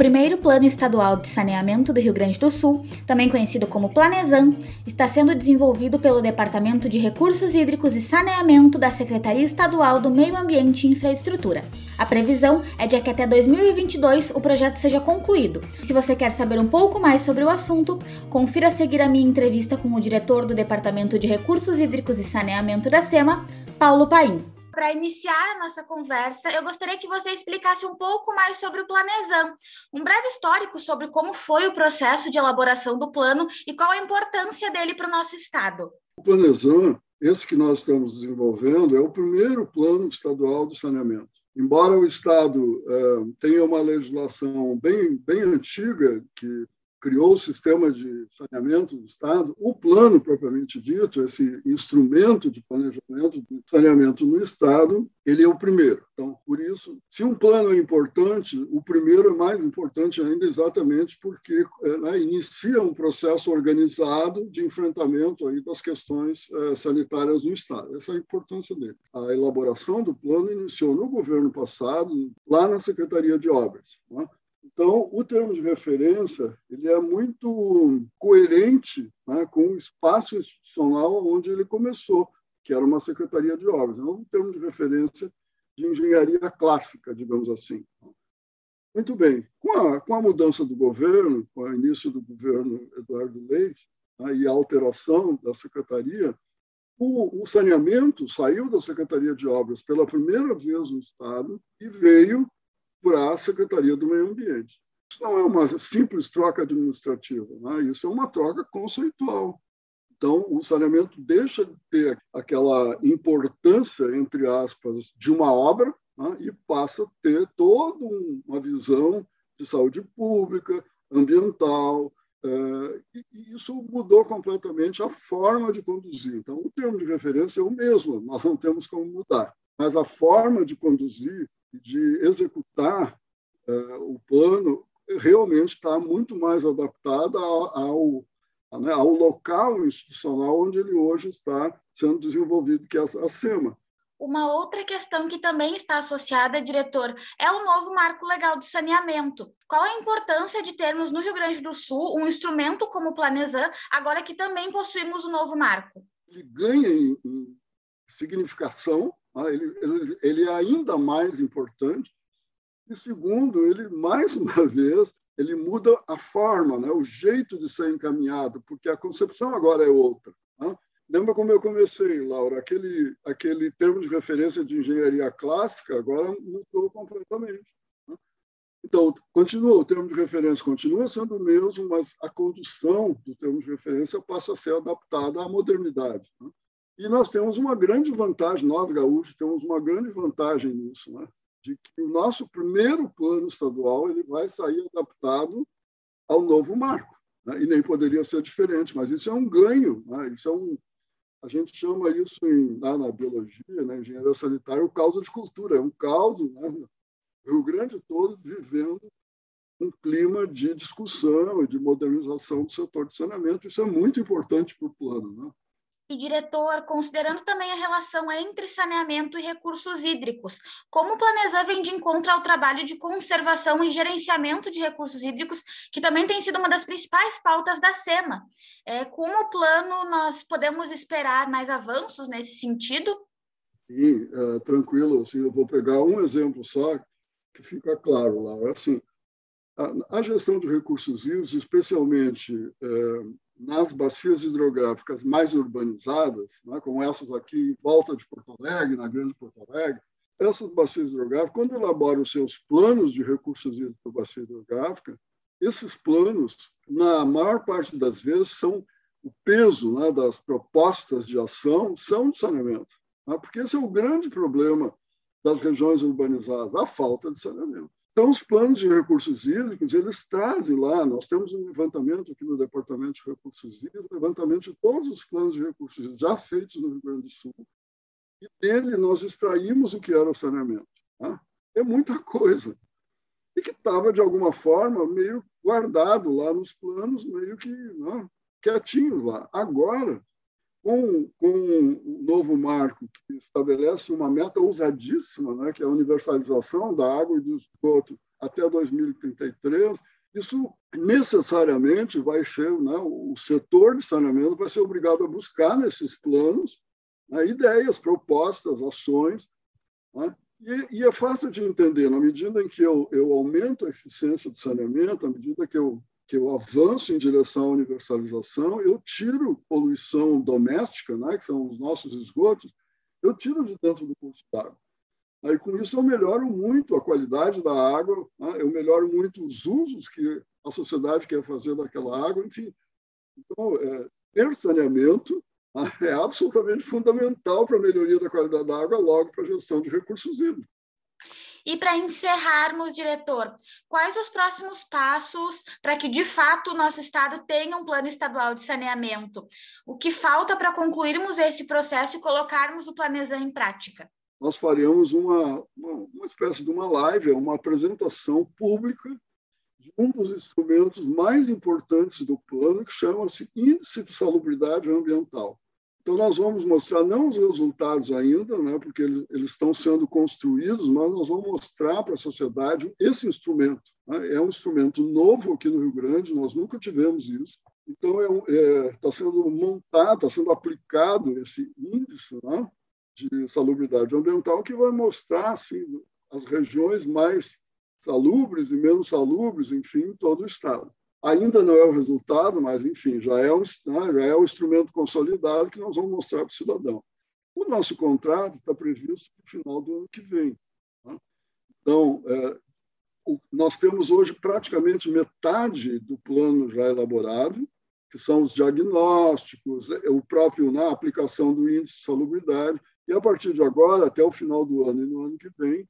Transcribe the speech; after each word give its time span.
primeiro 0.00 0.38
Plano 0.38 0.64
Estadual 0.64 1.18
de 1.18 1.28
Saneamento 1.28 1.92
do 1.92 2.00
Rio 2.00 2.14
Grande 2.14 2.38
do 2.38 2.50
Sul, 2.50 2.86
também 3.06 3.28
conhecido 3.28 3.66
como 3.66 3.90
Planesan, 3.90 4.54
está 4.86 5.06
sendo 5.06 5.34
desenvolvido 5.34 5.98
pelo 5.98 6.22
Departamento 6.22 6.88
de 6.88 6.96
Recursos 6.98 7.54
Hídricos 7.54 7.94
e 7.94 8.00
Saneamento 8.00 8.78
da 8.78 8.90
Secretaria 8.90 9.44
Estadual 9.44 10.00
do 10.00 10.10
Meio 10.10 10.34
Ambiente 10.38 10.86
e 10.86 10.92
Infraestrutura. 10.92 11.62
A 11.98 12.06
previsão 12.06 12.62
é 12.78 12.86
de 12.86 12.98
que 12.98 13.10
até 13.10 13.26
2022 13.26 14.30
o 14.30 14.40
projeto 14.40 14.78
seja 14.78 15.00
concluído. 15.00 15.60
Se 15.82 15.92
você 15.92 16.16
quer 16.16 16.30
saber 16.30 16.58
um 16.58 16.68
pouco 16.68 16.98
mais 16.98 17.20
sobre 17.20 17.44
o 17.44 17.50
assunto, 17.50 17.98
confira 18.30 18.68
a 18.68 18.70
seguir 18.70 19.02
a 19.02 19.08
minha 19.08 19.28
entrevista 19.28 19.76
com 19.76 19.92
o 19.92 20.00
diretor 20.00 20.46
do 20.46 20.54
Departamento 20.54 21.18
de 21.18 21.26
Recursos 21.26 21.78
Hídricos 21.78 22.18
e 22.18 22.24
Saneamento 22.24 22.88
da 22.88 23.02
SEMA, 23.02 23.44
Paulo 23.78 24.06
Paim. 24.06 24.59
Para 24.70 24.92
iniciar 24.92 25.56
a 25.56 25.58
nossa 25.58 25.82
conversa, 25.82 26.50
eu 26.50 26.62
gostaria 26.62 26.96
que 26.96 27.08
você 27.08 27.30
explicasse 27.30 27.84
um 27.84 27.96
pouco 27.96 28.34
mais 28.34 28.58
sobre 28.58 28.80
o 28.80 28.86
Planesan, 28.86 29.54
um 29.92 30.04
breve 30.04 30.28
histórico 30.28 30.78
sobre 30.78 31.08
como 31.08 31.34
foi 31.34 31.66
o 31.66 31.74
processo 31.74 32.30
de 32.30 32.38
elaboração 32.38 32.98
do 32.98 33.10
plano 33.10 33.46
e 33.66 33.74
qual 33.74 33.90
a 33.90 33.98
importância 33.98 34.70
dele 34.70 34.94
para 34.94 35.08
o 35.08 35.10
nosso 35.10 35.34
estado. 35.34 35.90
O 36.16 36.22
Planesan, 36.22 37.00
esse 37.20 37.46
que 37.46 37.56
nós 37.56 37.78
estamos 37.80 38.20
desenvolvendo, 38.20 38.96
é 38.96 39.00
o 39.00 39.10
primeiro 39.10 39.66
plano 39.66 40.08
estadual 40.08 40.66
de 40.66 40.78
saneamento. 40.78 41.28
Embora 41.56 41.98
o 41.98 42.04
estado 42.04 42.84
uh, 42.86 43.32
tenha 43.40 43.64
uma 43.64 43.80
legislação 43.80 44.78
bem, 44.80 45.16
bem 45.16 45.42
antiga 45.42 46.24
que 46.36 46.66
criou 47.00 47.32
o 47.32 47.38
sistema 47.38 47.90
de 47.90 48.26
saneamento 48.30 48.96
do 48.96 49.04
Estado, 49.04 49.56
o 49.58 49.74
plano 49.74 50.20
propriamente 50.20 50.80
dito, 50.80 51.22
esse 51.22 51.60
instrumento 51.64 52.50
de 52.50 52.62
planejamento 52.62 53.40
de 53.40 53.62
saneamento 53.66 54.26
no 54.26 54.40
Estado, 54.40 55.08
ele 55.24 55.42
é 55.42 55.48
o 55.48 55.56
primeiro. 55.56 56.04
Então, 56.12 56.36
por 56.46 56.60
isso, 56.60 56.98
se 57.08 57.24
um 57.24 57.34
plano 57.34 57.72
é 57.72 57.76
importante, 57.76 58.60
o 58.70 58.82
primeiro 58.82 59.30
é 59.30 59.34
mais 59.34 59.62
importante 59.64 60.20
ainda 60.20 60.46
exatamente 60.46 61.18
porque 61.20 61.64
né, 62.00 62.18
inicia 62.20 62.82
um 62.82 62.92
processo 62.92 63.50
organizado 63.50 64.48
de 64.50 64.64
enfrentamento 64.64 65.48
aí 65.48 65.62
das 65.62 65.80
questões 65.80 66.48
eh, 66.52 66.74
sanitárias 66.74 67.44
no 67.44 67.52
Estado. 67.52 67.96
Essa 67.96 68.12
é 68.12 68.16
a 68.16 68.18
importância 68.18 68.76
dele. 68.76 68.96
A 69.14 69.32
elaboração 69.32 70.02
do 70.02 70.14
plano 70.14 70.52
iniciou 70.52 70.94
no 70.94 71.08
governo 71.08 71.50
passado, 71.50 72.30
lá 72.46 72.68
na 72.68 72.78
Secretaria 72.78 73.38
de 73.38 73.48
Obras. 73.48 73.98
Né? 74.10 74.26
Então, 74.80 75.10
o 75.12 75.22
termo 75.22 75.52
de 75.52 75.60
referência 75.60 76.58
ele 76.70 76.88
é 76.88 76.98
muito 76.98 78.02
coerente 78.18 79.12
né, 79.28 79.44
com 79.44 79.66
o 79.66 79.76
espaço 79.76 80.38
institucional 80.38 81.22
onde 81.26 81.50
ele 81.50 81.66
começou, 81.66 82.26
que 82.64 82.72
era 82.72 82.82
uma 82.82 82.98
secretaria 82.98 83.58
de 83.58 83.68
obras, 83.68 83.98
não 83.98 84.12
um 84.12 84.24
termo 84.24 84.50
de 84.50 84.58
referência 84.58 85.30
de 85.76 85.86
engenharia 85.86 86.50
clássica, 86.50 87.14
digamos 87.14 87.50
assim. 87.50 87.84
Muito 88.94 89.14
bem. 89.14 89.46
Com 89.58 89.72
a, 89.72 90.00
com 90.00 90.14
a 90.14 90.22
mudança 90.22 90.64
do 90.64 90.74
governo, 90.74 91.46
com 91.54 91.64
o 91.64 91.74
início 91.74 92.10
do 92.10 92.22
governo 92.22 92.90
Eduardo 92.96 93.38
Leite 93.50 93.86
né, 94.18 94.34
e 94.34 94.48
a 94.48 94.50
alteração 94.50 95.38
da 95.42 95.52
secretaria, 95.52 96.34
o 96.98 97.44
saneamento 97.46 98.26
saiu 98.28 98.70
da 98.70 98.80
Secretaria 98.80 99.34
de 99.34 99.46
Obras 99.46 99.82
pela 99.82 100.06
primeira 100.06 100.54
vez 100.54 100.90
no 100.90 100.98
Estado 100.98 101.60
e 101.78 101.88
veio 101.88 102.46
para 103.02 103.32
a 103.32 103.36
Secretaria 103.36 103.96
do 103.96 104.06
Meio 104.06 104.30
Ambiente. 104.30 104.80
Isso 105.10 105.22
não 105.22 105.38
é 105.38 105.42
uma 105.42 105.66
simples 105.78 106.30
troca 106.30 106.62
administrativa, 106.62 107.48
né? 107.60 107.82
isso 107.90 108.06
é 108.06 108.10
uma 108.10 108.28
troca 108.28 108.64
conceitual. 108.70 109.60
Então, 110.16 110.44
o 110.48 110.62
saneamento 110.62 111.20
deixa 111.20 111.64
de 111.64 111.74
ter 111.90 112.22
aquela 112.32 112.98
importância, 113.02 114.04
entre 114.16 114.46
aspas, 114.46 115.12
de 115.16 115.32
uma 115.32 115.52
obra 115.52 115.92
né? 116.16 116.36
e 116.40 116.52
passa 116.66 117.04
a 117.04 117.10
ter 117.22 117.48
toda 117.56 118.04
uma 118.46 118.60
visão 118.60 119.26
de 119.58 119.66
saúde 119.66 120.02
pública, 120.02 120.84
ambiental, 121.10 122.12
Uh, 122.42 122.98
e 123.14 123.52
isso 123.52 123.74
mudou 123.90 124.24
completamente 124.24 125.02
a 125.02 125.10
forma 125.10 125.70
de 125.70 125.82
conduzir. 125.82 126.36
Então, 126.36 126.56
o 126.56 126.70
termo 126.70 126.96
de 126.96 127.04
referência 127.04 127.60
é 127.60 127.62
o 127.62 127.70
mesmo, 127.70 128.18
nós 128.18 128.42
não 128.44 128.56
temos 128.56 128.86
como 128.86 129.04
mudar, 129.04 129.54
mas 129.78 129.94
a 129.94 130.04
forma 130.06 130.64
de 130.64 130.74
conduzir 130.74 131.50
de 131.72 132.20
executar 132.22 133.18
uh, 133.68 134.14
o 134.14 134.20
plano 134.20 134.86
realmente 135.18 135.74
está 135.74 135.98
muito 135.98 136.38
mais 136.38 136.64
adaptada 136.64 137.38
ao, 137.38 137.78
ao, 137.78 138.80
né, 138.80 138.92
ao, 138.92 139.08
local 139.08 139.84
institucional 139.84 140.60
onde 140.60 140.78
ele 140.78 140.94
hoje 140.94 141.30
está 141.30 141.78
sendo 141.92 142.18
desenvolvido, 142.18 142.86
que 142.86 142.96
é 142.96 143.02
a 143.02 143.28
SEMA. 143.28 143.76
Uma 144.18 144.52
outra 144.52 144.84
questão 144.84 145.26
que 145.28 145.38
também 145.38 145.74
está 145.74 145.96
associada, 145.96 146.60
diretor, 146.60 147.14
é 147.38 147.50
o 147.50 147.64
novo 147.64 147.94
marco 147.94 148.26
legal 148.26 148.58
de 148.58 148.66
saneamento. 148.66 149.50
Qual 149.66 149.82
a 149.82 149.98
importância 149.98 150.62
de 150.62 150.74
termos 150.74 151.10
no 151.10 151.20
Rio 151.20 151.32
Grande 151.32 151.62
do 151.62 151.72
Sul 151.72 152.18
um 152.18 152.26
instrumento 152.26 152.86
como 152.88 153.10
o 153.10 153.14
Planesan, 153.14 153.70
agora 153.90 154.22
que 154.22 154.34
também 154.34 154.70
possuímos 154.70 155.24
o 155.24 155.30
novo 155.30 155.56
marco? 155.56 156.04
Ele 156.28 156.42
ganha 156.42 156.88
em, 156.88 157.16
significação 158.08 159.12
ele, 159.36 159.78
ele, 159.80 160.18
ele 160.22 160.42
é 160.44 160.54
ainda 160.54 160.98
mais 160.98 161.40
importante. 161.40 162.12
E 162.88 162.96
segundo, 162.96 163.64
ele 163.66 163.88
mais 163.88 164.36
uma 164.36 164.66
vez 164.66 165.14
ele 165.40 165.54
muda 165.54 165.98
a 166.06 166.18
forma, 166.18 166.78
né, 166.78 166.90
o 166.90 167.02
jeito 167.02 167.58
de 167.58 167.66
ser 167.66 167.88
encaminhado, 167.88 168.60
porque 168.66 168.90
a 168.90 168.96
concepção 168.96 169.54
agora 169.54 169.84
é 169.84 169.88
outra. 169.88 170.34
Né? 170.58 170.76
Lembra 171.08 171.34
como 171.34 171.50
eu 171.50 171.58
comecei, 171.58 172.20
Laura? 172.20 172.58
Aquele, 172.58 173.16
aquele 173.24 173.70
termo 173.72 174.00
de 174.00 174.08
referência 174.08 174.62
de 174.62 174.76
engenharia 174.76 175.30
clássica 175.30 175.98
agora 175.98 176.36
mudou 176.38 176.90
completamente. 176.90 177.74
Né? 178.06 178.16
Então, 178.84 179.14
continua, 179.32 179.78
o 179.78 179.84
termo 179.84 180.08
de 180.08 180.14
referência 180.14 180.62
continua 180.62 181.08
sendo 181.08 181.36
o 181.36 181.42
mesmo, 181.42 181.88
mas 181.88 182.14
a 182.22 182.28
condução 182.28 183.18
do 183.26 183.34
termo 183.34 183.60
de 183.60 183.70
referência 183.70 184.20
passa 184.20 184.52
a 184.52 184.56
ser 184.56 184.74
adaptada 184.74 185.42
à 185.42 185.48
modernidade. 185.48 186.30
Né? 186.38 186.50
E 187.00 187.08
nós 187.08 187.30
temos 187.30 187.56
uma 187.56 187.74
grande 187.74 188.12
vantagem, 188.12 188.68
nós 188.68 188.92
gaúchos 188.92 189.34
temos 189.34 189.64
uma 189.64 189.80
grande 189.80 190.10
vantagem 190.10 190.70
nisso, 190.74 191.10
né? 191.10 191.26
de 191.62 191.74
que 191.74 192.02
o 192.02 192.08
nosso 192.08 192.46
primeiro 192.46 193.08
plano 193.08 193.48
estadual 193.48 194.10
ele 194.10 194.22
vai 194.22 194.50
sair 194.50 194.86
adaptado 194.92 195.66
ao 196.28 196.42
novo 196.42 196.76
marco. 196.76 197.18
Né? 197.46 197.62
E 197.62 197.66
nem 197.66 197.80
poderia 197.80 198.22
ser 198.22 198.42
diferente, 198.42 198.94
mas 198.94 199.10
isso 199.10 199.30
é 199.30 199.32
um 199.32 199.48
ganho, 199.48 200.04
né? 200.04 200.28
isso 200.28 200.46
é 200.50 200.52
um, 200.52 200.76
a 201.42 201.48
gente 201.48 201.74
chama 201.74 202.10
isso 202.10 202.38
em, 202.44 202.78
lá 202.78 202.98
na 202.98 203.10
biologia, 203.10 203.82
na 203.82 203.96
engenharia 203.96 204.34
sanitária, 204.34 204.84
o 204.84 204.90
caos 204.90 205.18
de 205.18 205.30
cultura, 205.30 205.78
é 205.78 205.80
um 205.80 205.90
caos, 205.90 206.38
né? 206.38 206.68
o 207.46 207.50
Rio 207.50 207.62
Grande 207.62 207.98
todo 208.06 208.36
vivendo 208.36 209.00
um 209.80 209.90
clima 210.02 210.46
de 210.46 210.74
discussão 210.74 211.62
e 211.62 211.66
de 211.66 211.78
modernização 211.78 212.62
do 212.62 212.70
setor 212.70 213.06
de 213.06 213.16
saneamento, 213.16 213.66
isso 213.66 213.80
é 213.80 213.86
muito 213.86 214.20
importante 214.20 214.76
para 214.76 214.86
o 214.86 214.94
plano. 214.94 215.32
Né? 215.32 215.50
E 216.10 216.16
diretor, 216.16 216.82
considerando 216.82 217.42
também 217.44 217.70
a 217.70 217.76
relação 217.76 218.30
entre 218.32 218.66
saneamento 218.66 219.38
e 219.38 219.42
recursos 219.42 220.02
hídricos, 220.02 220.58
como 220.90 221.14
o 221.14 221.16
Planesan 221.16 221.64
vem 221.64 221.82
de 221.82 221.90
encontro 221.90 222.32
ao 222.32 222.42
trabalho 222.42 222.84
de 222.84 222.96
conservação 222.96 223.82
e 223.84 223.90
gerenciamento 223.90 224.72
de 224.72 224.80
recursos 224.80 225.22
hídricos, 225.22 225.62
que 225.92 226.00
também 226.00 226.26
tem 226.26 226.42
sido 226.42 226.58
uma 226.58 226.68
das 226.68 226.84
principais 226.84 227.38
pautas 227.38 227.80
da 227.80 227.92
SEMA. 227.92 228.42
É, 228.84 229.04
como 229.04 229.32
o 229.32 229.50
plano 229.50 230.10
nós 230.10 230.42
podemos 230.42 230.90
esperar 230.90 231.48
mais 231.48 231.70
avanços 231.70 232.26
nesse 232.26 232.58
sentido? 232.58 233.16
Sim, 233.88 234.28
é, 234.32 234.58
tranquilo. 234.64 235.22
Assim, 235.22 235.38
eu 235.38 235.52
vou 235.52 235.66
pegar 235.66 236.02
um 236.02 236.20
exemplo 236.20 236.64
só 236.64 236.98
que 237.54 237.62
fica 237.62 237.96
claro 237.96 238.42
lá. 238.42 238.70
Assim, 238.72 239.00
a, 239.76 240.18
a 240.18 240.22
gestão 240.22 240.58
de 240.58 240.66
recursos 240.66 241.24
hídricos, 241.24 241.54
especialmente 241.54 242.52
é, 242.82 243.22
nas 243.60 243.92
bacias 243.92 244.42
hidrográficas 244.42 245.22
mais 245.22 245.52
urbanizadas, 245.52 246.62
né, 246.64 246.80
como 246.80 247.02
essas 247.02 247.30
aqui 247.30 247.70
em 247.70 247.76
volta 247.82 248.16
de 248.16 248.26
Porto 248.26 248.54
Alegre, 248.58 248.96
na 248.96 249.06
Grande 249.06 249.34
Porto 249.34 249.62
Alegre, 249.68 250.00
essas 250.38 250.70
bacias 250.70 251.10
hidrográficas, 251.10 251.52
quando 251.52 251.74
elaboram 251.74 252.24
seus 252.24 252.56
planos 252.56 253.12
de 253.12 253.22
recursos 253.22 253.76
hídricos 253.76 254.00
para 254.02 254.12
bacia 254.12 254.42
hidrográfica, 254.42 255.20
esses 255.60 255.94
planos, 255.94 256.72
na 256.88 257.22
maior 257.26 257.62
parte 257.66 257.98
das 257.98 258.22
vezes, 258.22 258.52
são 258.52 258.82
o 259.22 259.30
peso 259.44 259.92
né, 259.92 260.10
das 260.10 260.40
propostas 260.40 261.26
de 261.26 261.38
ação 261.38 261.94
são 261.94 262.30
de 262.30 262.38
saneamento, 262.38 262.96
né, 263.26 263.36
porque 263.38 263.60
esse 263.60 263.76
é 263.76 263.78
o 263.78 263.90
grande 263.90 264.30
problema 264.30 264.94
das 265.44 265.60
regiões 265.60 266.02
urbanizadas, 266.02 266.74
a 266.74 266.86
falta 266.86 267.30
de 267.30 267.38
saneamento. 267.38 267.90
Então, 268.12 268.28
os 268.28 268.42
planos 268.42 268.80
de 268.80 268.88
recursos 268.88 269.46
hídricos, 269.46 269.94
eles 269.94 270.26
trazem 270.26 270.78
lá, 270.78 271.06
nós 271.06 271.26
temos 271.26 271.52
um 271.52 271.66
levantamento 271.66 272.32
aqui 272.32 272.44
no 272.44 272.56
Departamento 272.56 273.12
de 273.12 273.22
Recursos 273.24 273.82
Hídricos, 273.82 274.10
levantamento 274.10 274.62
de 274.62 274.74
todos 274.74 275.08
os 275.08 275.24
planos 275.24 275.54
de 275.54 275.62
recursos 275.62 276.04
hídricos 276.04 276.20
já 276.20 276.36
feitos 276.36 276.76
no 276.76 276.88
Rio 276.88 277.00
Grande 277.02 277.22
do 277.22 277.28
Sul, 277.28 277.54
e 278.42 278.48
dele 278.60 278.96
nós 278.96 279.22
extraímos 279.22 279.94
o 279.94 280.00
que 280.00 280.12
era 280.12 280.28
o 280.28 280.34
saneamento. 280.34 280.88
Tá? 281.18 281.40
É 281.74 281.82
muita 281.82 282.18
coisa. 282.18 282.76
E 283.56 283.62
que 283.62 283.70
estava, 283.70 284.12
de 284.12 284.20
alguma 284.20 284.52
forma, 284.52 285.06
meio 285.06 285.44
guardado 285.62 286.32
lá 286.32 286.52
nos 286.52 286.72
planos, 286.72 287.24
meio 287.24 287.56
que 287.56 287.70
né, 287.70 288.28
quietinho 288.60 289.24
lá. 289.24 289.48
Agora, 289.52 290.24
com, 290.82 291.28
com 291.38 291.48
o 291.48 292.22
novo 292.22 292.56
marco 292.56 293.06
que 293.26 293.34
estabelece 293.34 294.12
uma 294.12 294.30
meta 294.30 294.60
ousadíssima, 294.60 295.54
né, 295.54 295.72
que 295.72 295.82
é 295.82 295.86
a 295.86 295.90
universalização 295.90 296.94
da 296.94 297.20
água 297.20 297.36
e 297.36 297.40
do 297.40 297.56
esgoto 297.56 298.18
até 298.40 298.68
2033, 298.68 300.00
isso 300.34 300.72
necessariamente 300.96 302.18
vai 302.18 302.44
ser, 302.44 302.70
né, 302.80 302.96
o 302.96 303.34
setor 303.36 303.96
de 303.96 304.04
saneamento 304.04 304.56
vai 304.56 304.68
ser 304.68 304.80
obrigado 304.80 305.24
a 305.24 305.28
buscar 305.28 305.76
nesses 305.76 306.16
planos 306.18 306.80
né, 307.28 307.46
ideias, 307.46 307.98
propostas, 307.98 308.82
ações. 308.82 309.48
Né, 310.14 310.34
e, 310.62 310.98
e, 310.98 311.04
é 311.04 311.12
fácil 311.12 311.50
de 311.50 311.62
entender, 311.62 312.10
na 312.10 312.20
medida 312.20 312.62
em 312.62 312.68
que 312.68 312.82
eu, 312.82 313.08
eu 313.12 313.32
aumento 313.32 313.86
a 313.86 313.88
eficiência 313.88 314.50
do 314.50 314.58
saneamento, 314.58 315.26
à 315.26 315.30
medida 315.30 315.66
que 315.66 315.76
eu 315.76 316.02
que 316.30 316.36
eu 316.36 316.48
avanço 316.54 317.12
em 317.12 317.18
direção 317.18 317.64
à 317.64 317.72
universalização, 317.72 318.80
eu 318.80 319.00
tiro 319.04 319.60
poluição 319.68 320.40
doméstica, 320.40 321.16
né, 321.16 321.36
que 321.36 321.44
são 321.44 321.68
os 321.68 321.80
nossos 321.80 322.12
esgotos, 322.22 322.72
eu 323.20 323.36
tiro 323.36 323.64
de 323.64 323.76
dentro 323.82 324.06
do 324.06 324.14
curso 324.14 324.44
d'água. 324.52 324.78
Aí, 325.42 325.58
com 325.58 325.76
isso, 325.76 325.98
eu 325.98 326.04
melhoro 326.04 326.46
muito 326.46 326.94
a 326.94 327.00
qualidade 327.00 327.60
da 327.64 327.72
água, 327.72 328.28
né, 328.38 328.62
eu 328.62 328.70
melhoro 328.70 329.12
muito 329.12 329.44
os 329.44 329.66
usos 329.66 330.08
que 330.08 330.40
a 330.64 330.70
sociedade 330.70 331.26
quer 331.26 331.42
fazer 331.42 331.74
daquela 331.74 332.24
água, 332.28 332.46
enfim. 332.46 332.72
Então, 333.36 333.74
é, 333.74 334.08
ter 334.32 334.54
saneamento 334.54 335.42
né, 335.74 335.82
é 336.10 336.12
absolutamente 336.12 336.84
fundamental 336.84 337.66
para 337.66 337.76
a 337.76 337.80
melhoria 337.80 338.20
da 338.20 338.30
qualidade 338.30 338.68
da 338.68 338.80
água, 338.80 338.98
logo 338.98 339.32
para 339.32 339.42
a 339.42 339.48
gestão 339.48 339.80
de 339.80 339.90
recursos 339.90 340.38
hídricos. 340.38 340.70
E 341.64 341.76
para 341.76 341.96
encerrarmos, 341.96 342.94
diretor, 342.94 343.54
quais 343.88 344.16
os 344.16 344.28
próximos 344.28 344.84
passos 344.84 345.62
para 345.82 345.96
que, 345.96 346.08
de 346.08 346.24
fato, 346.24 346.70
o 346.70 346.76
nosso 346.76 347.00
Estado 347.00 347.44
tenha 347.46 347.76
um 347.76 347.84
plano 347.84 348.08
estadual 348.08 348.54
de 348.54 348.62
saneamento? 348.62 349.46
O 349.86 349.96
que 349.96 350.10
falta 350.10 350.56
para 350.56 350.72
concluirmos 350.72 351.38
esse 351.38 351.64
processo 351.64 352.16
e 352.16 352.20
colocarmos 352.20 352.88
o 352.88 352.94
Planezan 352.94 353.38
em 353.38 353.52
prática? 353.52 354.10
Nós 354.40 354.56
faremos 354.56 355.12
uma, 355.12 355.62
uma, 355.76 355.92
uma 356.14 356.26
espécie 356.26 356.64
de 356.64 356.70
uma 356.70 356.88
live, 356.88 357.32
uma 357.32 357.56
apresentação 357.56 358.44
pública 358.56 359.10
de 359.78 359.92
um 359.96 360.10
dos 360.10 360.30
instrumentos 360.30 361.06
mais 361.06 361.48
importantes 361.48 362.22
do 362.22 362.38
plano, 362.38 362.84
que 362.84 362.92
chama-se 362.92 363.50
Índice 363.54 364.02
de 364.02 364.12
Salubridade 364.12 364.90
Ambiental. 364.90 365.58
Então, 366.00 366.16
nós 366.16 366.38
vamos 366.38 366.64
mostrar 366.64 367.04
não 367.04 367.28
os 367.28 367.36
resultados 367.36 368.10
ainda, 368.10 368.56
né, 368.58 368.78
porque 368.78 369.02
eles, 369.02 369.26
eles 369.30 369.50
estão 369.50 369.74
sendo 369.74 370.08
construídos, 370.08 370.88
mas 370.88 371.10
nós 371.10 371.28
vamos 371.28 371.46
mostrar 371.46 372.02
para 372.02 372.14
a 372.14 372.16
sociedade 372.16 372.92
esse 372.98 373.28
instrumento. 373.28 373.82
Né? 374.06 374.34
É 374.34 374.40
um 374.40 374.48
instrumento 374.48 375.02
novo 375.02 375.52
aqui 375.52 375.68
no 375.68 375.80
Rio 375.80 375.92
Grande, 375.92 376.34
nós 376.34 376.54
nunca 376.54 376.78
tivemos 376.78 377.28
isso. 377.28 377.58
Então, 377.86 378.18
está 378.40 378.52
é, 378.52 378.86
é, 378.86 378.92
tá 378.94 379.12
sendo 379.12 379.50
montado, 379.50 380.14
está 380.14 380.30
sendo 380.30 380.50
aplicado 380.50 381.38
esse 381.38 381.70
índice 381.76 382.38
né, 382.42 382.66
de 383.14 383.46
salubridade 383.48 384.14
ambiental 384.16 384.62
que 384.62 384.74
vai 384.74 384.90
mostrar 384.90 385.50
assim, 385.50 385.84
as 386.32 386.44
regiões 386.44 387.04
mais 387.04 387.58
salubres 387.98 388.70
e 388.70 388.76
menos 388.76 389.08
salubres, 389.08 389.70
enfim, 389.70 390.04
em 390.04 390.16
todo 390.16 390.42
o 390.42 390.46
estado. 390.46 390.90
Ainda 391.22 391.62
não 391.62 391.74
é 391.74 391.84
o 391.84 391.92
resultado, 391.92 392.62
mas, 392.62 392.84
enfim, 392.84 393.20
já 393.20 393.38
é, 393.38 393.52
um, 393.52 393.58
né, 393.58 394.12
já 394.12 394.24
é 394.24 394.34
o 394.34 394.42
instrumento 394.42 394.92
consolidado 394.92 395.70
que 395.70 395.78
nós 395.78 395.96
vamos 395.96 396.10
mostrar 396.10 396.40
para 396.40 396.52
o 396.52 396.54
cidadão. 396.54 397.04
O 397.54 397.68
nosso 397.68 397.94
contrato 397.94 398.56
está 398.56 398.74
previsto 398.74 399.30
para 399.36 399.44
o 399.44 399.50
final 399.50 399.82
do 399.82 399.98
ano 399.98 400.08
que 400.10 400.22
vem. 400.22 400.56
Né? 401.04 401.18
Então, 401.80 402.22
é, 402.26 402.58
o, 403.26 403.38
nós 403.52 403.76
temos 403.76 404.10
hoje 404.10 404.32
praticamente 404.32 405.10
metade 405.10 405.98
do 405.98 406.16
plano 406.18 406.68
já 406.70 406.88
elaborado, 406.88 407.68
que 408.10 408.18
são 408.18 408.42
os 408.42 408.54
diagnósticos, 408.54 409.90
é, 409.90 410.08
o 410.08 410.22
próprio 410.22 410.72
na 410.72 410.84
né, 410.84 410.88
aplicação 410.88 411.52
do 411.52 411.68
índice 411.68 411.98
de 411.98 412.04
salubridade, 412.04 412.80
e 413.06 413.12
a 413.12 413.20
partir 413.20 413.52
de 413.52 413.62
agora, 413.62 414.06
até 414.06 414.22
o 414.22 414.32
final 414.32 414.64
do 414.64 414.88
ano 414.88 415.02
e 415.02 415.06
no 415.06 415.24
ano 415.24 415.36
que 415.36 415.50
vem, 415.58 415.86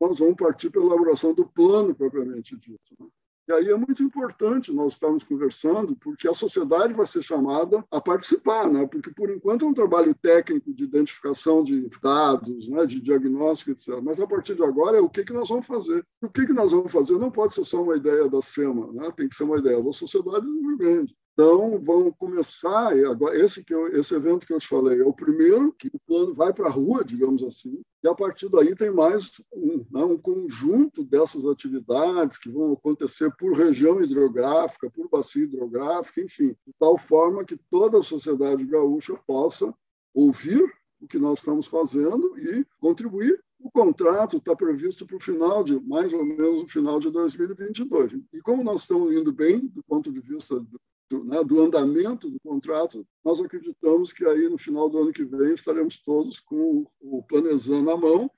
nós 0.00 0.18
vamos 0.18 0.36
partir 0.36 0.70
para 0.70 0.80
a 0.80 0.84
elaboração 0.84 1.34
do 1.34 1.46
plano 1.46 1.94
propriamente 1.94 2.56
dito. 2.56 2.96
Né? 2.98 3.06
E 3.52 3.54
aí 3.54 3.68
é 3.68 3.76
muito 3.76 4.02
importante 4.02 4.72
nós 4.72 4.94
estarmos 4.94 5.22
conversando, 5.22 5.94
porque 5.96 6.26
a 6.26 6.32
sociedade 6.32 6.94
vai 6.94 7.04
ser 7.04 7.20
chamada 7.20 7.84
a 7.90 8.00
participar, 8.00 8.66
né? 8.66 8.86
porque, 8.86 9.10
por 9.10 9.28
enquanto, 9.28 9.66
é 9.66 9.68
um 9.68 9.74
trabalho 9.74 10.14
técnico 10.14 10.72
de 10.72 10.84
identificação 10.84 11.62
de 11.62 11.86
dados, 12.02 12.66
né? 12.66 12.86
de 12.86 12.98
diagnóstico, 12.98 13.72
etc. 13.72 14.00
Mas, 14.02 14.18
a 14.20 14.26
partir 14.26 14.54
de 14.54 14.64
agora, 14.64 14.96
é 14.96 15.02
o 15.02 15.10
que, 15.10 15.22
que 15.22 15.34
nós 15.34 15.50
vamos 15.50 15.66
fazer. 15.66 16.02
O 16.22 16.30
que, 16.30 16.46
que 16.46 16.54
nós 16.54 16.72
vamos 16.72 16.90
fazer 16.90 17.18
não 17.18 17.30
pode 17.30 17.52
ser 17.52 17.64
só 17.64 17.82
uma 17.82 17.94
ideia 17.94 18.26
da 18.26 18.40
SEMA, 18.40 18.90
né? 18.90 19.12
tem 19.14 19.28
que 19.28 19.34
ser 19.34 19.44
uma 19.44 19.58
ideia 19.58 19.82
da 19.82 19.92
sociedade 19.92 20.46
do 20.46 20.68
Rio 20.68 20.78
Grande. 20.78 21.14
Então, 21.34 21.78
vamos 21.82 22.14
começar. 22.18 22.92
Agora, 23.06 23.38
esse, 23.38 23.62
que 23.62 23.74
eu, 23.74 23.88
esse 23.98 24.14
evento 24.14 24.46
que 24.46 24.52
eu 24.52 24.58
te 24.58 24.68
falei 24.68 25.00
é 25.00 25.04
o 25.04 25.12
primeiro, 25.12 25.72
que 25.72 25.88
o 25.88 26.00
plano 26.06 26.34
vai 26.34 26.52
para 26.52 26.66
a 26.66 26.70
rua, 26.70 27.04
digamos 27.04 27.42
assim, 27.42 27.82
e 28.02 28.08
a 28.08 28.14
partir 28.14 28.48
daí 28.48 28.74
tem 28.74 28.90
mais 28.90 29.30
um, 29.74 29.86
né, 29.90 30.04
um 30.04 30.18
conjunto 30.18 31.04
dessas 31.04 31.46
atividades 31.46 32.38
que 32.38 32.50
vão 32.50 32.72
acontecer 32.72 33.34
por 33.36 33.52
região 33.56 34.00
hidrográfica, 34.00 34.90
por 34.90 35.08
bacia 35.08 35.44
hidrográfica, 35.44 36.20
enfim, 36.20 36.56
de 36.66 36.72
tal 36.78 36.98
forma 36.98 37.44
que 37.44 37.58
toda 37.70 37.98
a 37.98 38.02
sociedade 38.02 38.64
gaúcha 38.64 39.14
possa 39.26 39.72
ouvir 40.14 40.62
o 41.00 41.06
que 41.06 41.18
nós 41.18 41.40
estamos 41.40 41.66
fazendo 41.66 42.38
e 42.38 42.64
contribuir 42.78 43.42
o 43.62 43.70
contrato 43.70 44.38
está 44.38 44.56
previsto 44.56 45.06
para 45.06 45.16
o 45.16 45.20
final 45.20 45.62
de, 45.62 45.78
mais 45.80 46.12
ou 46.12 46.24
menos, 46.24 46.62
o 46.62 46.68
final 46.68 46.98
de 46.98 47.10
2022. 47.10 48.14
E 48.32 48.40
como 48.40 48.64
nós 48.64 48.82
estamos 48.82 49.14
indo 49.14 49.32
bem 49.32 49.66
do 49.68 49.82
ponto 49.84 50.12
de 50.12 50.20
vista 50.20 50.58
do, 50.58 50.80
do, 51.08 51.24
né, 51.24 51.44
do 51.44 51.62
andamento 51.62 52.28
do 52.28 52.40
contrato, 52.40 53.06
nós 53.24 53.40
acreditamos 53.40 54.12
que 54.12 54.26
aí 54.26 54.48
no 54.48 54.58
final 54.58 54.90
do 54.90 54.98
ano 54.98 55.12
que 55.12 55.24
vem 55.24 55.54
estaremos 55.54 56.00
todos 56.00 56.40
com 56.40 56.84
o 57.00 57.22
Planezan 57.22 57.82
na 57.82 57.96
mão, 57.96 58.28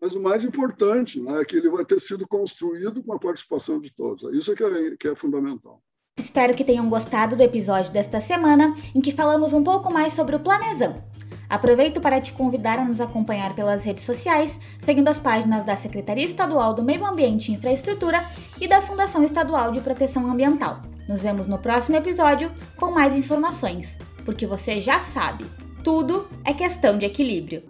mas 0.00 0.14
o 0.14 0.20
mais 0.20 0.44
importante 0.44 1.20
né, 1.20 1.40
é 1.40 1.44
que 1.44 1.56
ele 1.56 1.70
vai 1.70 1.84
ter 1.84 2.00
sido 2.00 2.26
construído 2.26 3.02
com 3.02 3.12
a 3.12 3.18
participação 3.18 3.80
de 3.80 3.92
todos. 3.92 4.32
Isso 4.34 4.52
é 4.52 4.56
que 4.56 4.64
é, 4.64 4.96
que 4.96 5.08
é 5.08 5.14
fundamental. 5.14 5.82
Espero 6.18 6.54
que 6.54 6.64
tenham 6.64 6.88
gostado 6.88 7.36
do 7.36 7.42
episódio 7.42 7.92
desta 7.92 8.20
semana, 8.20 8.74
em 8.94 9.02
que 9.02 9.12
falamos 9.12 9.52
um 9.52 9.62
pouco 9.62 9.92
mais 9.92 10.14
sobre 10.14 10.34
o 10.34 10.40
Planezão. 10.40 11.04
Aproveito 11.48 12.00
para 12.00 12.20
te 12.20 12.32
convidar 12.32 12.78
a 12.78 12.84
nos 12.84 13.00
acompanhar 13.00 13.54
pelas 13.54 13.84
redes 13.84 14.04
sociais, 14.04 14.58
seguindo 14.80 15.08
as 15.08 15.18
páginas 15.18 15.64
da 15.64 15.76
Secretaria 15.76 16.24
Estadual 16.24 16.72
do 16.72 16.82
Meio 16.82 17.04
Ambiente 17.04 17.52
e 17.52 17.54
Infraestrutura 17.54 18.24
e 18.60 18.66
da 18.66 18.80
Fundação 18.80 19.22
Estadual 19.22 19.70
de 19.72 19.80
Proteção 19.80 20.28
Ambiental. 20.30 20.82
Nos 21.06 21.22
vemos 21.22 21.46
no 21.46 21.58
próximo 21.58 21.96
episódio 21.96 22.50
com 22.76 22.90
mais 22.90 23.14
informações, 23.14 23.96
porque 24.24 24.46
você 24.46 24.80
já 24.80 24.98
sabe, 24.98 25.44
tudo 25.84 26.26
é 26.44 26.52
questão 26.52 26.98
de 26.98 27.06
equilíbrio. 27.06 27.62